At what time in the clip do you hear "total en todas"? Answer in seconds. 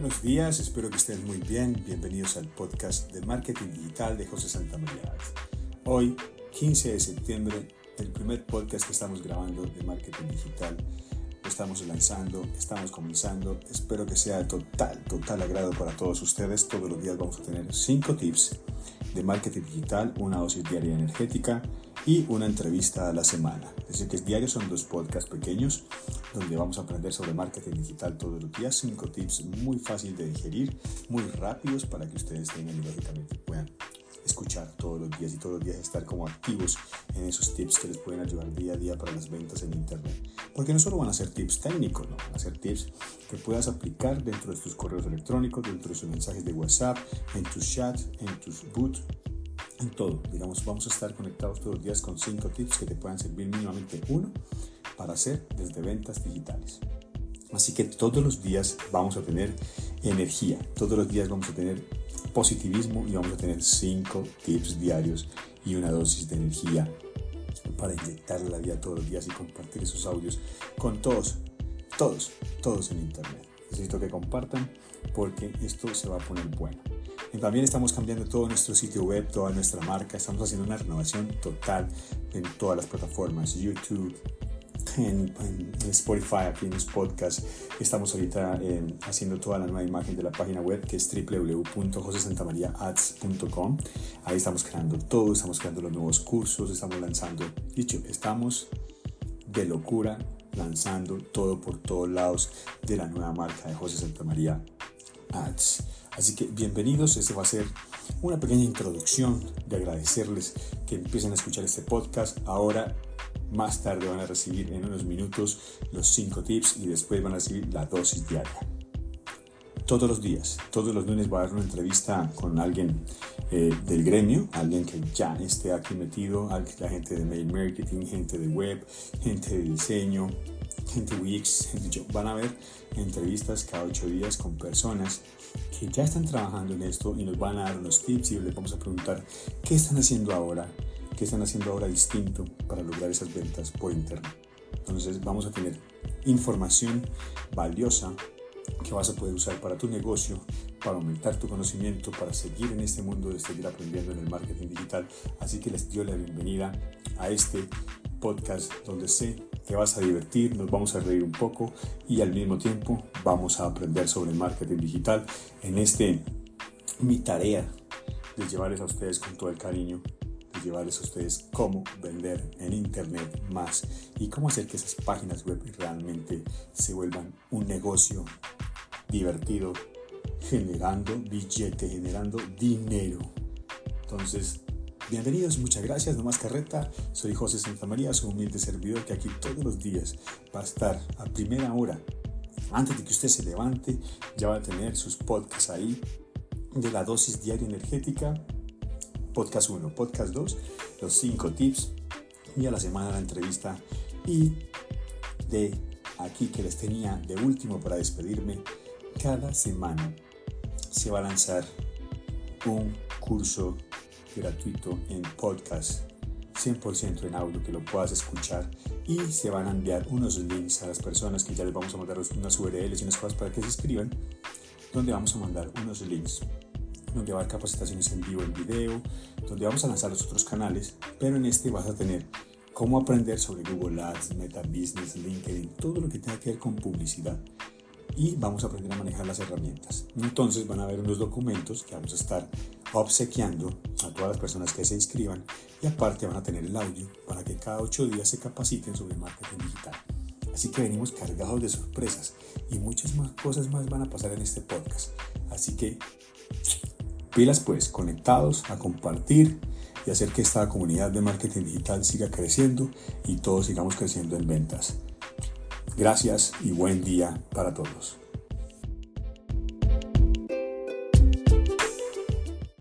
81.40-82.76